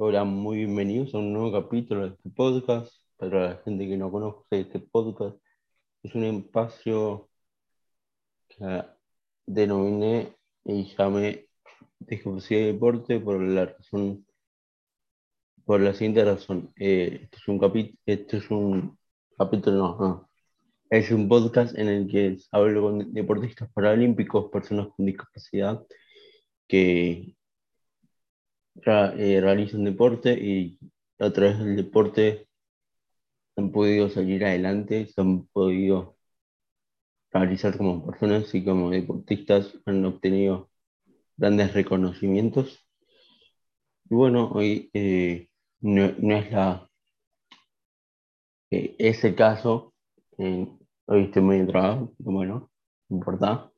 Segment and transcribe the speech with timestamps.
[0.00, 2.92] Hola, muy bienvenidos a un nuevo capítulo de este podcast.
[3.16, 5.36] Para la gente que no conoce este podcast,
[6.04, 7.28] es un espacio
[8.48, 8.84] que
[9.44, 11.48] denominé y llamé
[11.98, 14.24] Discapacidad y Deporte por la razón,
[15.64, 16.72] por la siguiente razón.
[16.76, 18.96] Eh, este es un capítulo, este es un
[19.36, 20.30] capítulo, no, no.
[20.90, 25.84] Es un podcast en el que hablo con deportistas paralímpicos, personas con discapacidad
[26.68, 27.37] que
[28.86, 30.78] eh, realizan deporte y
[31.18, 32.48] a través del deporte
[33.56, 36.16] han podido salir adelante, se han podido
[37.32, 40.70] realizar como personas y como deportistas, han obtenido
[41.36, 42.86] grandes reconocimientos.
[44.10, 45.48] Y bueno, hoy eh,
[45.80, 46.88] no, es la
[48.70, 49.94] eh, ese caso,
[50.36, 52.70] hoy estoy muy entrado, bueno,
[53.08, 53.70] no importa.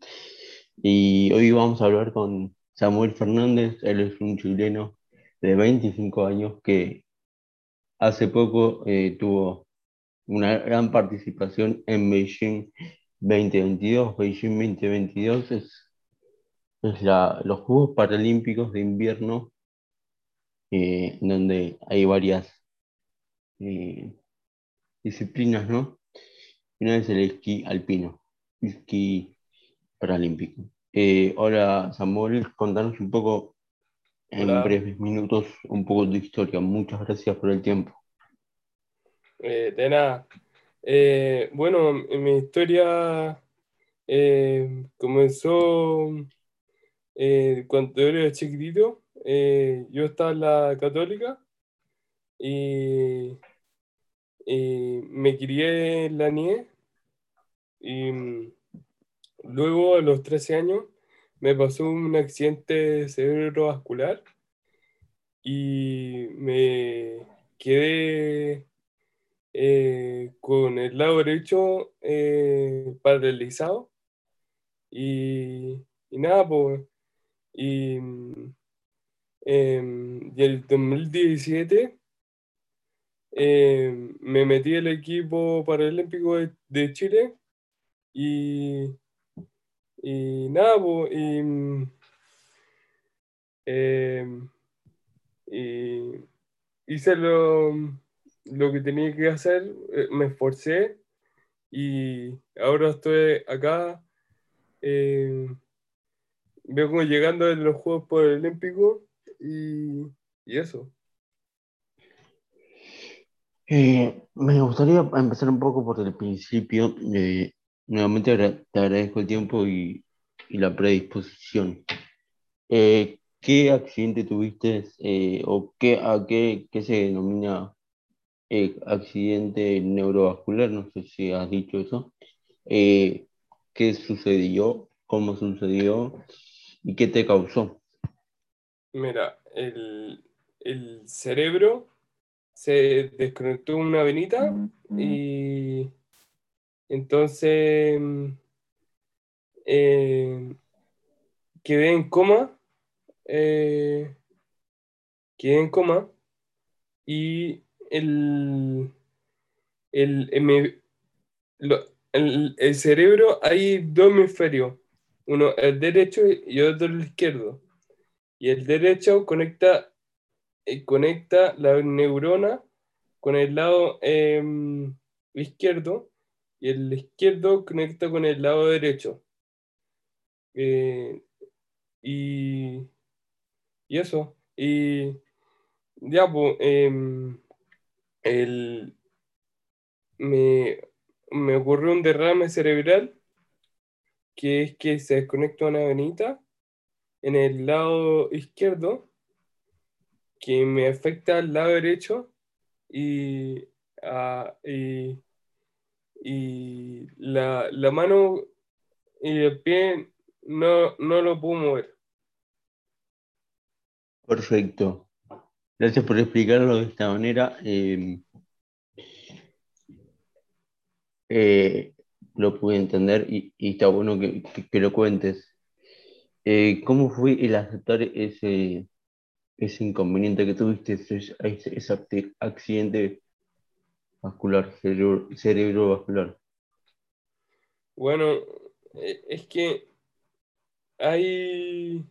[0.83, 4.97] Y hoy vamos a hablar con Samuel Fernández, él es un chileno
[5.43, 7.05] de 25 años que
[7.99, 9.67] hace poco eh, tuvo
[10.27, 12.73] una gran participación en Beijing
[13.21, 14.17] 2022.
[14.17, 15.91] Beijing 2022 es,
[16.81, 19.53] los Juegos Paralímpicos de Invierno,
[20.71, 22.51] eh, donde hay varias
[23.59, 24.11] eh,
[25.05, 26.01] disciplinas, ¿no?
[26.81, 28.23] Una es el esquí alpino,
[28.63, 29.37] esquí
[29.99, 30.71] paralímpico.
[30.93, 33.55] Eh, hola Samuel, contanos un poco
[34.29, 36.59] en breves minutos un poco de historia.
[36.59, 37.95] Muchas gracias por el tiempo.
[39.39, 40.27] Eh, de nada.
[40.83, 43.41] Eh, bueno, mi historia
[44.97, 46.11] comenzó
[47.69, 49.03] cuando era chiquitito.
[49.91, 51.39] yo estaba en la católica
[52.39, 53.39] y,
[54.45, 56.67] y me crié en la nieve.
[57.81, 58.13] Y
[59.45, 60.85] Luego, a los 13 años,
[61.41, 64.23] me pasó un accidente cerebrovascular
[65.43, 67.27] y me
[67.59, 68.67] quedé
[69.53, 73.91] eh, con el lado derecho eh, paralizado.
[74.91, 76.83] Y, nada, pues.
[77.55, 77.97] Y,
[79.45, 81.99] em, y el 2017
[83.33, 86.37] em, me metí al equipo paralímpico
[86.69, 87.35] de Chile
[88.13, 88.97] y
[90.03, 90.77] y nada,
[91.11, 91.91] em,
[95.47, 96.25] y,
[96.87, 97.73] hice lo,
[98.73, 99.63] que tenía que hacer,
[99.93, 100.99] eh, me esforcé
[101.71, 104.03] y ahora estoy acá.
[104.83, 105.49] Eh,
[106.65, 109.03] vengo llegando en los Juegos Paralímpicos
[109.39, 110.03] y,
[110.47, 110.91] y eso.
[113.73, 116.95] Eh, me gustaría empezar un poco por el principio.
[117.91, 118.37] Nuevamente
[118.71, 120.05] te agradezco el tiempo y,
[120.51, 121.85] la predisposición.
[122.69, 127.75] Eh, ¿Qué accidente tuviste eh, o qué, a qué, se denomina
[128.49, 130.71] eh, accidente neurovascular?
[130.71, 132.13] No sé si has dicho eso.
[132.65, 134.89] ¿Qué sucedió?
[135.07, 136.15] ¿Cómo sucedió?
[136.85, 137.81] ¿Y qué te causó?
[138.93, 140.23] Mira, el,
[140.61, 141.89] el cerebro
[142.53, 144.55] se desconectó una venita
[144.97, 145.91] y
[146.91, 148.01] entonces,
[149.65, 150.55] eh,
[151.63, 152.59] quedé en coma,
[153.27, 154.17] eh,
[155.39, 156.11] quedé en coma
[157.07, 158.91] y el,
[159.93, 160.83] el,
[162.13, 164.75] el, cerebro hay dos hemisferios,
[165.27, 167.63] uno el derecho y otro el izquierdo.
[168.41, 169.93] Y el derecho conecta,
[170.67, 172.65] eh, conecta la neurona
[173.21, 174.97] con el lado em,
[175.35, 176.10] izquierdo
[176.61, 179.23] y el izquierdo conecta con el lado derecho.
[180.55, 181.23] Eh,
[182.03, 182.81] y,
[183.89, 184.37] y, eso.
[184.57, 185.13] Y
[185.97, 186.57] ya, pues,
[188.23, 188.95] el,
[190.19, 190.81] me,
[191.31, 193.15] me ocurrió un derrame cerebral
[194.37, 196.41] que es que se desconecta una venita
[197.23, 199.09] en el lado izquierdo
[200.41, 202.33] que me afecta al lado derecho
[202.89, 203.69] y,
[204.03, 205.23] ah, y
[206.23, 208.41] y la, mano
[209.23, 210.11] y el pie
[210.43, 211.95] no, no lo puedo mover.
[214.27, 215.09] Perfecto.
[215.79, 217.59] Gracias por explicarlo de esta manera.
[217.65, 218.23] Em,
[221.29, 221.95] eh,
[222.37, 224.43] lo pude entender y, está bueno que,
[224.81, 225.49] lo cuentes.
[226.45, 228.89] Eh, ¿Cómo fue el aceptar ese,
[229.57, 233.23] ese inconveniente que tuviste, ese, ese accidente
[234.23, 236.39] vascular, cerebro, vascular?
[237.97, 238.33] Bueno,
[238.95, 239.89] eh, es que
[240.99, 242.05] hay,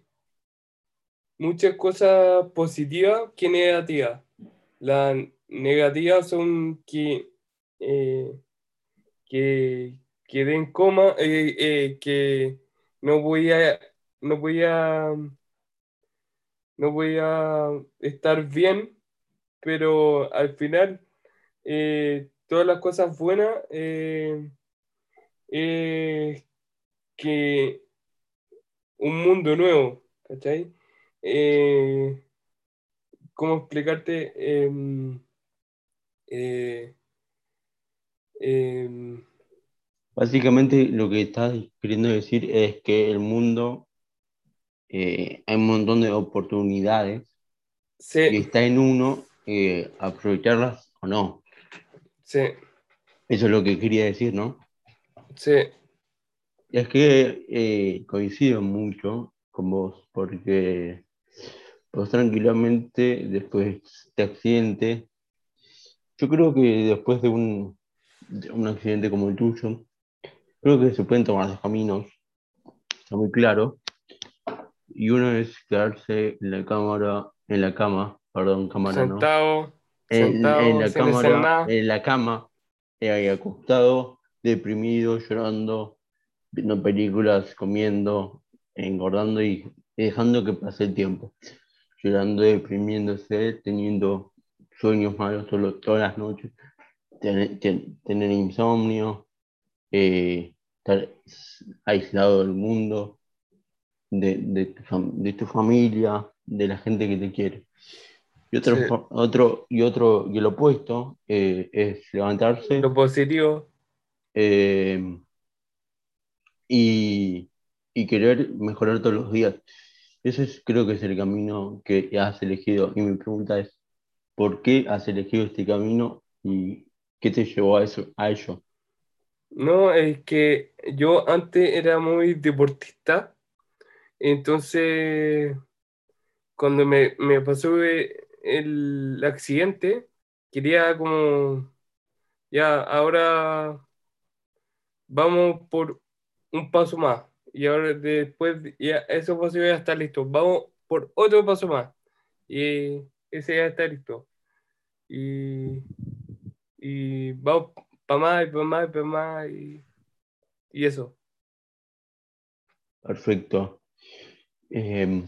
[1.40, 4.22] muchas cosas positivas que negativas.
[4.80, 5.18] Las
[5.48, 7.32] negativas son que,
[7.80, 8.40] eh,
[9.26, 12.60] que quedé en coma, eh, eh, que
[13.02, 13.80] no voy a,
[14.22, 15.16] no voy a,
[16.78, 17.70] no voy a
[18.00, 18.98] estar bien,
[19.62, 21.02] pero al final
[22.48, 23.50] todas las cosas buenas
[27.20, 27.82] que
[28.98, 30.74] un mundo nuevo, ¿cachai?
[31.22, 32.22] Eh,
[33.34, 34.34] ¿Cómo explicarte?
[34.36, 35.20] Em,
[36.28, 36.96] eh,
[38.40, 39.24] em,
[40.16, 43.88] Básicamente lo que estás queriendo decir es que el mundo
[44.90, 47.24] eh, hay un montón de oportunidades
[48.14, 49.26] y está en uno
[50.00, 51.44] aprovecharlas o no.
[52.30, 52.42] Sí.
[53.28, 54.60] Eso es lo que quería decir, ¿no?
[55.36, 55.64] Sí.
[56.70, 61.06] Es que coincido mucho con vos, porque
[61.90, 65.10] pues tranquilamente después de este accidente,
[66.20, 67.76] yo creo que después de un,
[68.54, 69.84] un accidente como el tuyo,
[70.62, 72.06] creo que se pueden tomar dos caminos,
[72.92, 73.80] está muy claro,
[74.88, 79.79] y uno es quedarse en la cámara, en la cama, perdón, cámara sentado, en,
[80.10, 82.48] sentado, en la cámara, en la cama,
[83.02, 85.98] ahí acostado, deprimido, llorando,
[86.52, 88.44] viendo películas, comiendo,
[88.76, 91.34] engordando y dejando que pase el tiempo,
[92.04, 94.34] llorando, deprimiéndose, teniendo
[94.80, 96.52] sueños malos todas las noches,
[97.20, 99.28] tener, insomnio,
[99.92, 101.10] eh, estar
[101.86, 103.20] aislado del mundo,
[104.10, 104.76] de,
[105.38, 107.66] tu, familia, de la gente que te quiere.
[108.52, 112.80] Y otro, otro, y otro, y el opuesto eh, es levantarse.
[112.80, 113.70] Lo positivo.
[114.34, 115.20] Eh,
[116.68, 117.50] y,
[117.94, 119.56] y querer mejorar todos los días.
[120.24, 122.92] Ese es, creo que es el camino que has elegido.
[122.96, 123.78] Y mi pregunta es,
[124.36, 126.88] ¿por qué has elegido este camino y
[127.20, 128.64] qué te llevó a, eso, a ello?
[129.52, 133.36] No, es que yo antes era muy deportista,
[134.20, 135.56] entonces
[136.56, 137.76] cuando me, me pasó
[138.44, 140.08] el accidente,
[140.52, 141.72] quería como,
[142.52, 143.80] ya, ahora
[145.08, 146.02] vamos por
[146.52, 147.24] un paso más.
[147.52, 150.26] Y ahora después, ya eso paso ya está listo.
[150.26, 151.92] Vamos por otro paso más.
[152.48, 153.02] Y
[153.32, 154.28] ese ya está listo.
[155.08, 155.84] Y,
[156.78, 157.72] y vamos
[158.06, 159.50] para más, y para más, y para más.
[159.50, 159.84] Y,
[160.72, 161.16] y eso.
[163.02, 163.82] Perfecto.
[164.70, 165.28] Em,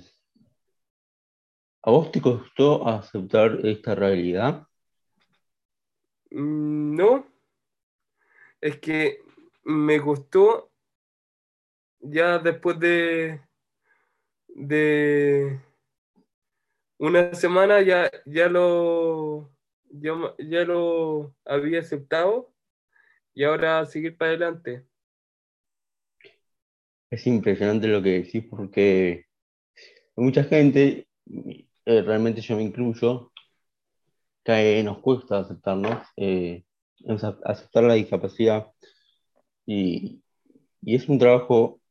[1.84, 4.68] ¿A vos te costó aceptar esta realidad?
[6.32, 7.26] Mm, no.
[8.62, 9.20] Es que
[9.64, 10.72] me costó
[12.00, 13.42] ya después de,
[14.48, 15.60] de
[17.00, 19.52] una semana ya, ya, lo,
[19.90, 22.54] ya, lo había aceptado
[23.34, 24.86] y ahora seguir para adelante.
[27.10, 29.26] Es impresionante lo que decís porque
[30.16, 31.08] mucha gente,
[31.92, 33.32] eh, realmente yo me incluyo,
[34.44, 36.64] que nos cuesta aceptarnos, eh,
[37.44, 38.68] aceptar la discapacidad.
[39.66, 40.22] Y,
[40.82, 41.82] y es un trabajo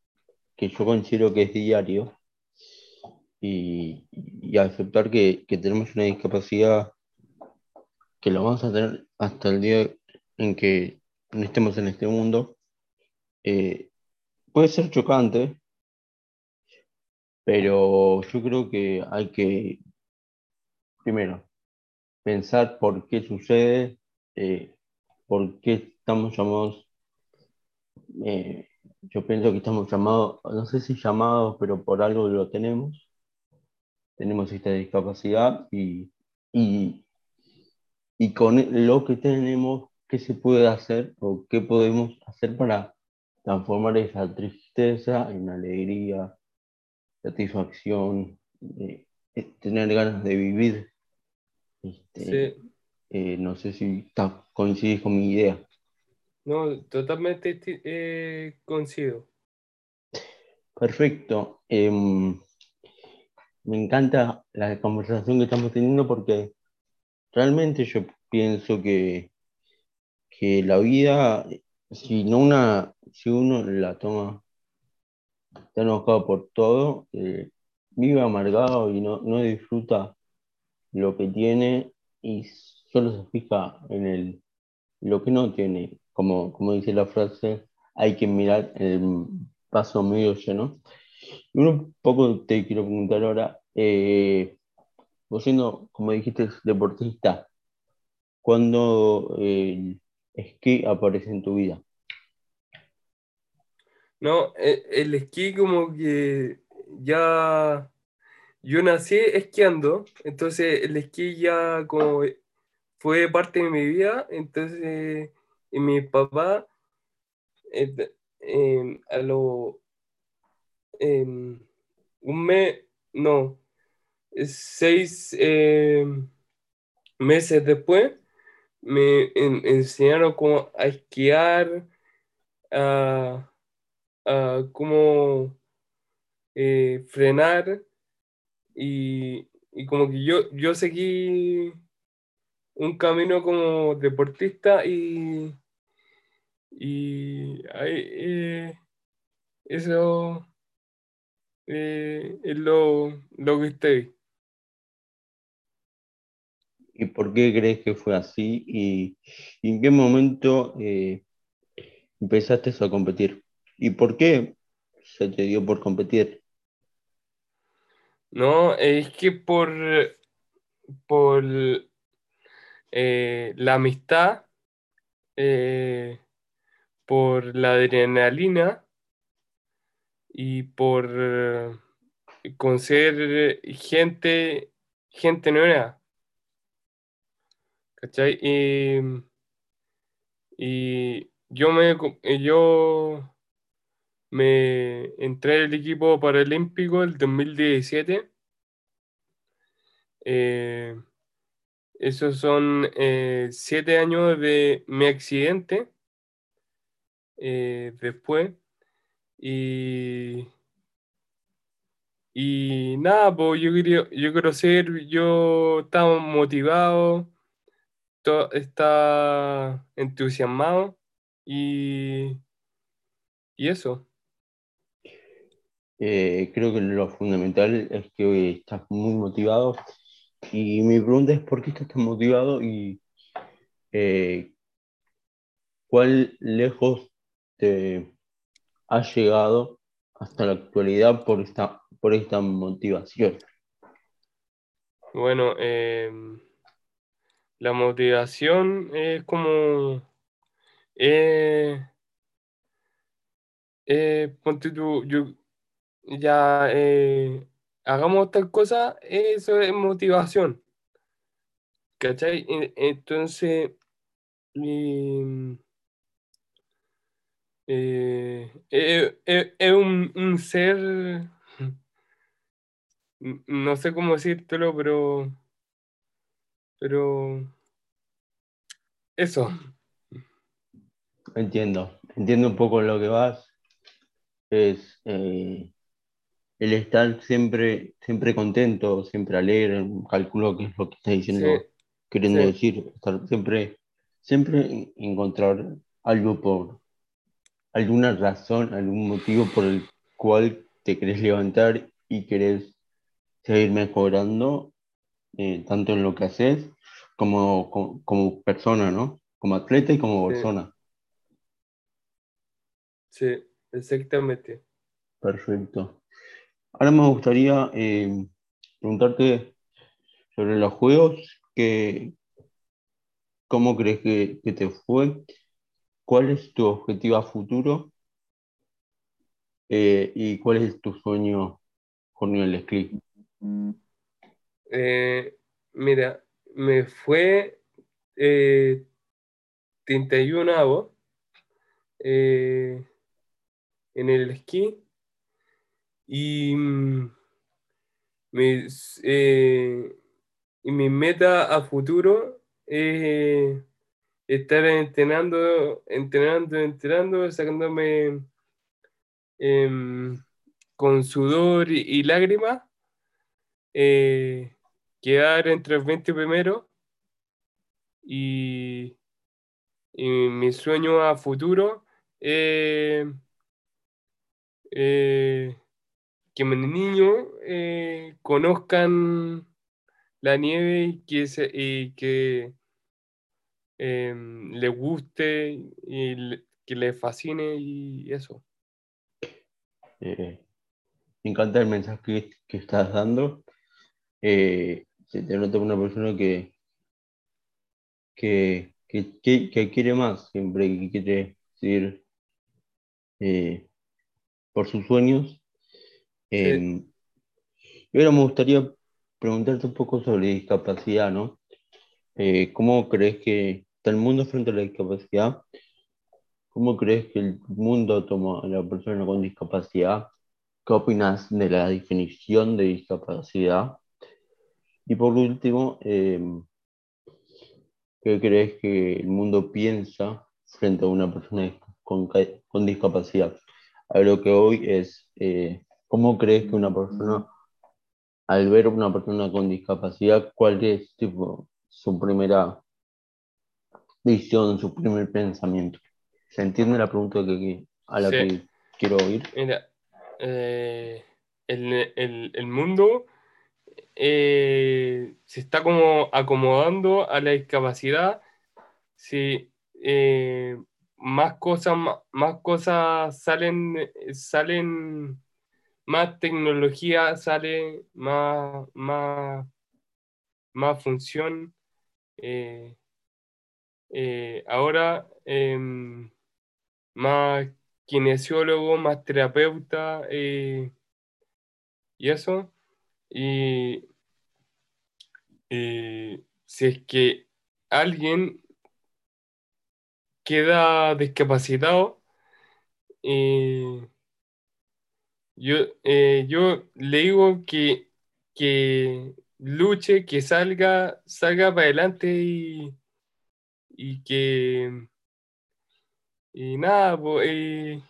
[0.57, 2.19] que yo considero que es diario.
[3.41, 4.07] Y,
[4.59, 6.93] aceptar que, tenemos una discapacidad
[8.21, 9.91] que lo vamos a tener hasta el día
[10.37, 11.01] en que
[11.33, 12.59] estemos en este mundo,
[13.45, 13.91] eh,
[14.53, 15.59] puede ser chocante,
[17.45, 19.79] pero yo creo que hay que,
[21.13, 21.45] primero,
[22.23, 23.99] pensar por qué sucede,
[24.37, 24.77] eh,
[25.27, 26.87] por qué estamos llamados
[28.25, 28.69] eh,
[29.03, 33.09] yo pienso que estamos llamados, no sé si llamados, pero por algo lo tenemos.
[34.17, 36.13] Tenemos esta discapacidad y,
[36.53, 37.05] y,
[38.19, 42.95] y con lo que tenemos, ¿qué se puede hacer o qué podemos hacer para
[43.43, 46.35] transformar esa tristeza en alegría,
[47.23, 48.39] satisfacción,
[48.79, 49.07] eh,
[49.61, 50.90] tener ganas de vivir?
[51.83, 52.57] Este,
[53.11, 54.11] eh, no sé si
[54.53, 55.67] coincides con mi idea.
[56.45, 59.27] No, totalmente eh, coincido.
[60.75, 61.63] Perfecto.
[61.69, 62.39] Em,
[63.65, 66.53] me encanta la conversación que estamos teniendo porque
[67.33, 69.31] realmente yo pienso que,
[70.31, 71.47] que la vida,
[71.91, 74.43] si, no una, si uno la toma,
[75.55, 77.51] está enojado por todo, eh,
[77.91, 80.17] vive amargado y no, no disfruta
[80.93, 81.93] lo que tiene
[82.23, 82.45] y
[82.93, 84.43] solo se fija en el,
[85.01, 89.25] lo que no tiene como, dice la frase, hay que mirar el
[89.71, 90.81] vaso medio lleno.
[91.55, 94.57] un poco te quiero preguntar ahora, eh,
[95.31, 97.49] vos siendo, como dijiste, deportista,
[98.43, 100.01] ¿cuándo el
[100.35, 101.83] esquí aparece en tu vida?
[104.21, 106.61] No, e- el esquí como que
[107.01, 107.91] ya...
[108.63, 112.23] Yo nací esquiando, entonces el esquí ya como
[112.99, 115.31] fue parte de mi vida, entonces
[115.71, 116.67] y mi papá
[117.73, 119.81] eh, a lo
[120.99, 121.59] em,
[122.21, 122.79] un mes,
[123.13, 123.59] no,
[124.47, 126.29] seis em,
[127.19, 128.13] meses después
[128.83, 131.87] me en- enseñaron cómo esquiar,
[132.73, 133.51] a
[134.73, 135.57] cómo
[136.55, 137.83] eh, frenar
[138.83, 139.47] y,
[139.87, 141.73] como que yo, yo seguí
[142.75, 145.55] un camino como deportista y,
[146.71, 147.63] y
[149.67, 150.47] eso
[151.67, 154.15] eh, es lo, lo que estoy.
[156.95, 158.65] ¿Y por qué crees que fue así?
[158.67, 159.19] ¿Y,
[159.61, 161.23] y en qué momento eh,
[162.19, 163.45] empezaste a competir?
[163.77, 164.57] ¿Y por qué
[165.05, 166.40] se te dio por competir?
[168.33, 169.71] No, es que por,
[171.07, 171.45] por
[172.93, 174.47] eh, la amistad,
[175.37, 176.21] eh,
[177.07, 178.85] por la adrenalina
[180.29, 181.71] y por eh,
[182.57, 184.73] conocer gente,
[185.11, 186.01] gente nueva.
[188.17, 189.01] Y,
[190.57, 191.97] y yo me
[192.41, 193.35] yo
[194.31, 198.31] me entré al equipo paralímpico el 2017.
[200.25, 200.97] Eh,
[201.99, 205.91] esos son eh, siete años de mi accidente
[207.37, 208.53] eh, después.
[209.39, 210.47] Y,
[212.35, 217.29] y nada, pues yo quería, yo quiero ser, yo estaba motivado,
[218.53, 220.99] estaba entusiasmado
[221.45, 222.37] y,
[223.57, 224.10] y eso.
[226.03, 229.77] Eh, creo que lo fundamental es que hoy estás muy motivado.
[230.51, 233.03] Y mi pregunta es, ¿por qué estás tan motivado y
[233.93, 234.55] eh,
[235.87, 237.11] cuál lejos
[237.59, 238.11] te
[238.89, 239.79] has llegado
[240.15, 243.37] hasta la actualidad por esta, por esta motivación?
[245.13, 246.41] Bueno, em,
[247.59, 250.01] la motivación es como,
[250.97, 251.87] eh,
[253.85, 254.71] eh, ponte
[256.05, 257.47] ya eh,
[257.85, 260.63] hagamos tal cosa, eso es motivación,
[261.99, 262.47] ¿cachai?
[262.77, 263.73] Entonces,
[264.55, 265.57] eh,
[267.67, 271.29] eh, eh, es un, ser,
[273.47, 275.33] no sé cómo decírtelo, pero,
[276.79, 277.47] pero
[279.17, 279.51] eso,
[281.35, 283.49] Entiendo, entiendo un poco lo que vas.
[284.51, 285.01] Es
[286.61, 291.63] el estar siempre, siempre contento, siempre alegre, calculo que es lo que estás sí, diciendo,
[292.11, 293.79] queriendo sí, decir, estar siempre,
[294.21, 296.81] siempre encontrar algo por,
[297.73, 302.75] alguna razón, algún motivo por el cual te querés levantar y querés
[303.43, 304.73] seguir mejorando,
[305.39, 306.69] eh, tanto en lo que haces
[307.17, 309.21] como, como, como persona, ¿no?
[309.39, 310.75] Como atleta y como sí, persona.
[313.11, 314.63] sí, exactamente.
[315.21, 316.01] Perfecto.
[316.73, 318.27] Ahora me gustaría eh,
[318.79, 319.55] preguntarte
[320.35, 322.13] sobre los juegos, que,
[323.49, 325.25] ¿cómo crees que, te fue?
[326.05, 327.93] ¿Cuál es tu objetivo a futuro?
[329.69, 331.61] Eh, ¿y cuál es tu sueño
[332.13, 332.99] con el esquí?
[334.71, 335.37] Eh,
[335.73, 336.25] mira,
[336.55, 337.61] me fue
[338.17, 338.85] eh,
[339.85, 340.93] 31
[341.99, 342.85] eh,
[343.95, 344.83] en el esquí
[346.11, 347.09] y, mm,
[348.33, 349.97] mis, eh,
[350.63, 353.63] y mi meta a futuro es
[354.29, 358.23] estar entrenando, entrenando, entrenando, sacándome
[359.39, 360.23] em,
[360.77, 362.63] con sudor y, y lágrimas,
[363.75, 364.57] eh,
[365.01, 366.65] quedar entre los 20 primeros
[368.03, 368.97] y,
[369.93, 371.85] y mi sueño a futuro
[372.21, 373.07] es
[374.71, 375.60] eh,
[376.41, 379.47] que mis niños eh, conozcan
[380.23, 382.55] la nieve y que, se- y que
[383.77, 385.51] em, les guste
[385.87, 388.43] y le- que les fascine y eso.
[390.01, 390.41] Eh,
[391.23, 393.45] me encanta el mensaje que, estás dando.
[394.23, 396.55] Eh, se te nota una persona que,
[398.15, 398.73] que-
[399.51, 402.03] que quiere más, siempre que quiere seguir
[403.21, 403.69] eh,
[404.53, 405.40] por sus sueños.
[406.31, 406.83] Eh,
[407.93, 408.73] y ahora me gustaría
[409.19, 411.39] preguntarte un poco sobre discapacidad, ¿no?
[412.17, 415.43] Eh, ¿cómo crees que está el mundo frente a la discapacidad?
[416.51, 420.09] ¿Cómo crees que el mundo toma a la persona con discapacidad?
[420.67, 423.79] ¿Qué opinas de la definición de discapacidad?
[424.87, 426.21] Y por último, eh,
[428.03, 432.09] ¿qué crees que el mundo piensa frente a una persona con,
[432.49, 433.37] con discapacidad?
[433.89, 437.27] A lo que hoy es, eh, ¿cómo crees que una persona,
[438.29, 442.63] al ver una persona con discapacidad, cuál es tipo, su primera
[444.05, 445.79] visión, su primer pensamiento?
[446.31, 448.17] ¿Se entiende la pregunta que, a la Sí.
[448.17, 448.43] que
[448.79, 449.23] quiero oír?
[449.35, 449.69] Mira,
[450.21, 451.05] eh,
[451.47, 453.07] el, el- el mundo
[453.97, 458.23] eh, se está como acomodando a la discapacidad.
[458.97, 460.57] Sí, eh,
[460.99, 461.77] más cosas,
[462.13, 463.77] más, cosas salen,
[464.13, 465.23] salen,
[465.91, 469.47] más tecnología sale, más, más,
[470.53, 471.53] más función.
[472.19, 472.77] eh,
[473.91, 476.11] eh, ahora em,
[476.95, 477.49] más
[477.87, 480.73] kinesiólogo, más terapeuta eh,
[481.99, 482.53] y eso.
[483.11, 483.89] Y
[486.47, 487.27] si es que
[487.71, 488.43] alguien
[490.25, 492.01] queda discapacitado,
[493.03, 493.89] eh,
[495.41, 497.91] yo, eh, yo le digo que,
[498.35, 502.75] que luche, que salga, salga para adelante y,
[503.71, 504.89] y que
[506.33, 507.83] y nada, eh,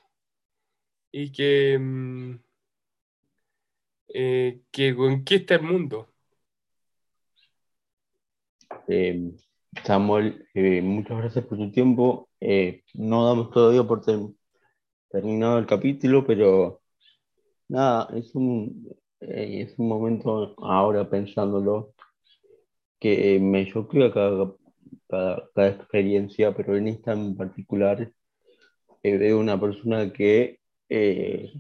[1.12, 2.35] y que, mm,
[4.09, 6.09] eh, que conquista el mundo.
[8.88, 9.33] Eh,
[9.84, 10.47] Samuel,
[10.82, 12.28] muchas gracias por tu tiempo.
[12.95, 14.19] No damos todavía por ter-
[15.10, 16.79] terminado el capítulo, pero
[17.71, 18.89] nada, es un,
[19.21, 21.95] eh, es un momento ahora pensándolo
[23.00, 24.54] que me choquea cada,
[25.09, 28.13] cada, experiencia, pero en esta en particular
[29.02, 31.52] eh, veo una persona que, eh,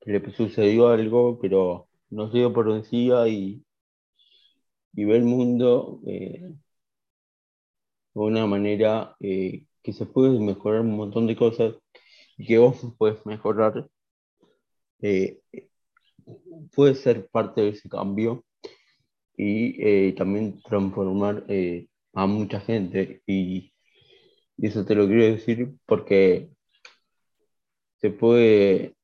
[0.00, 3.64] que le sucedió algo, pero no se dio por vencida y,
[4.94, 6.00] y ve el mundo.
[6.06, 6.54] eh,
[8.14, 11.74] de una manera que se puede mejorar un montón de cosas
[12.36, 13.88] y que vos puedes mejorar,
[15.02, 15.40] eh,
[16.74, 18.44] puede ser parte de ese cambio
[19.36, 23.22] y eh, también transformar eh, a mucha gente.
[23.26, 23.72] Y,
[24.56, 26.50] y eso te lo quiero decir porque
[27.98, 28.94] se puede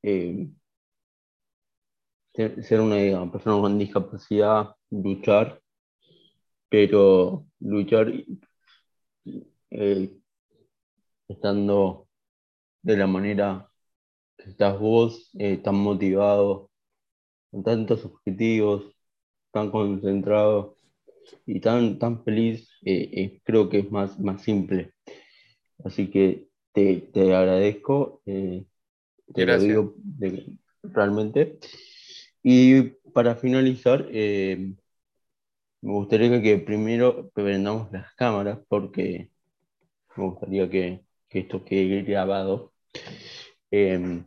[2.32, 5.60] ser una persona con discapacidad, luchar,
[6.68, 8.12] pero luchar
[11.28, 12.08] estando
[12.82, 13.68] de la manera
[14.46, 16.70] estás vos, eh, tan motivado,
[17.50, 18.84] con tantos objetivos,
[19.52, 20.76] tan concentrado
[21.46, 24.92] y tan, tan feliz, eh, eh, creo que es más, más simple.
[25.84, 28.66] Así que te, te agradezco, eh,
[29.34, 29.60] te lo Gracias.
[29.60, 31.58] digo de- realmente.
[32.42, 32.82] Y
[33.14, 34.74] para finalizar, eh,
[35.82, 39.30] me gustaría que primero prendamos las cámaras porque
[40.16, 42.72] me gustaría que, que esto quede grabado.
[43.70, 44.24] Eh,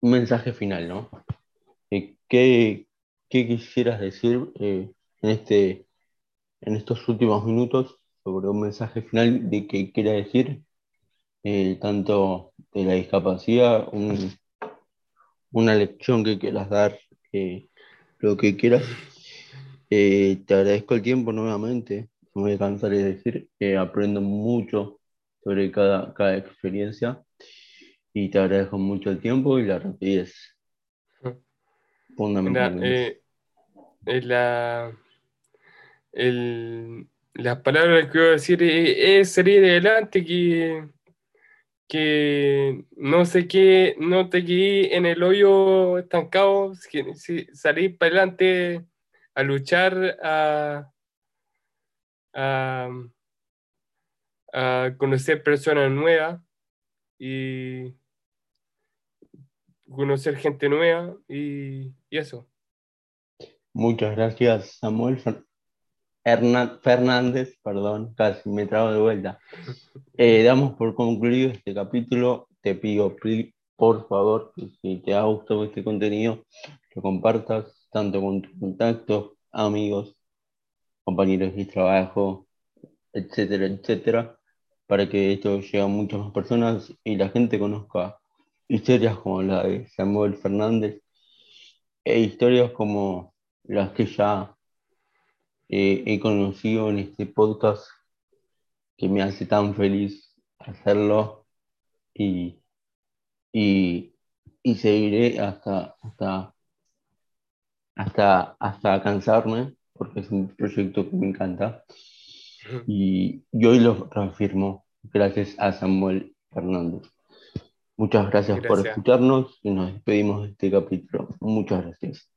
[0.00, 1.10] un mensaje final, ¿no?
[1.90, 2.88] Eh, ¿qué,
[3.30, 5.86] qué quisieras decir eh, en, este,
[6.62, 10.62] en estos últimos minutos sobre un mensaje final de que quiera decir
[11.44, 14.32] eh, tanto de la discapacidad, un-
[15.52, 16.98] una lección que quieras dar,
[18.18, 18.84] lo que quieras?
[19.90, 25.00] Eh, te agradezco el tiempo nuevamente, no me voy a cansar de decir aprendo mucho
[25.42, 27.22] sobre cada, cada experiencia
[28.24, 30.56] y te agradezco mucho el tiempo y la rapidez,
[31.22, 31.36] Mira,
[32.16, 33.06] fundamentalmente.
[33.06, 33.22] eh,
[34.06, 34.92] eh, la,
[36.12, 38.96] el- las palabras que quiero decir es,
[39.28, 40.88] es salir adelante, que,
[41.86, 48.84] que no sé qué, no te quedé en el hoyo estancado, si- salir para adelante
[49.34, 50.90] a luchar, a,
[52.34, 52.88] a,
[54.52, 56.40] a conocer personas nuevas
[57.18, 57.94] y
[59.90, 62.46] conocer gente nueva y, y eso.
[63.72, 65.22] Muchas gracias, Samuel
[66.82, 69.38] Fernández, perdón, casi me trago de vuelta.
[70.20, 72.48] Eh, damos por concluido este capítulo.
[72.60, 73.14] Te pido,
[73.76, 76.44] por favor, que si te ha gustado este contenido,
[76.92, 80.16] lo compartas tanto con tus contactos, amigos,
[81.04, 82.48] compañeros de trabajo,
[83.12, 84.38] etcétera, etcétera,
[84.88, 88.18] para que esto llegue a muchas más personas y la gente conozca
[88.68, 91.02] historias como la de Samuel Fernández
[92.04, 94.56] e historias como las que ya
[95.68, 97.86] eh, he conocido en este podcast
[98.96, 101.46] que me hace tan feliz hacerlo
[102.14, 102.60] y,
[103.52, 104.14] y,
[104.76, 106.54] seguiré hasta, hasta,
[107.96, 111.84] hasta, hasta cansarme porque es un proyecto que me encanta
[112.86, 117.17] y, hoy lo reafirmo gracias a Samuel Fernández.
[117.98, 121.34] Muchas gracias, por escucharnos y nos despedimos de este capítulo.
[121.40, 122.30] Muchas gracias.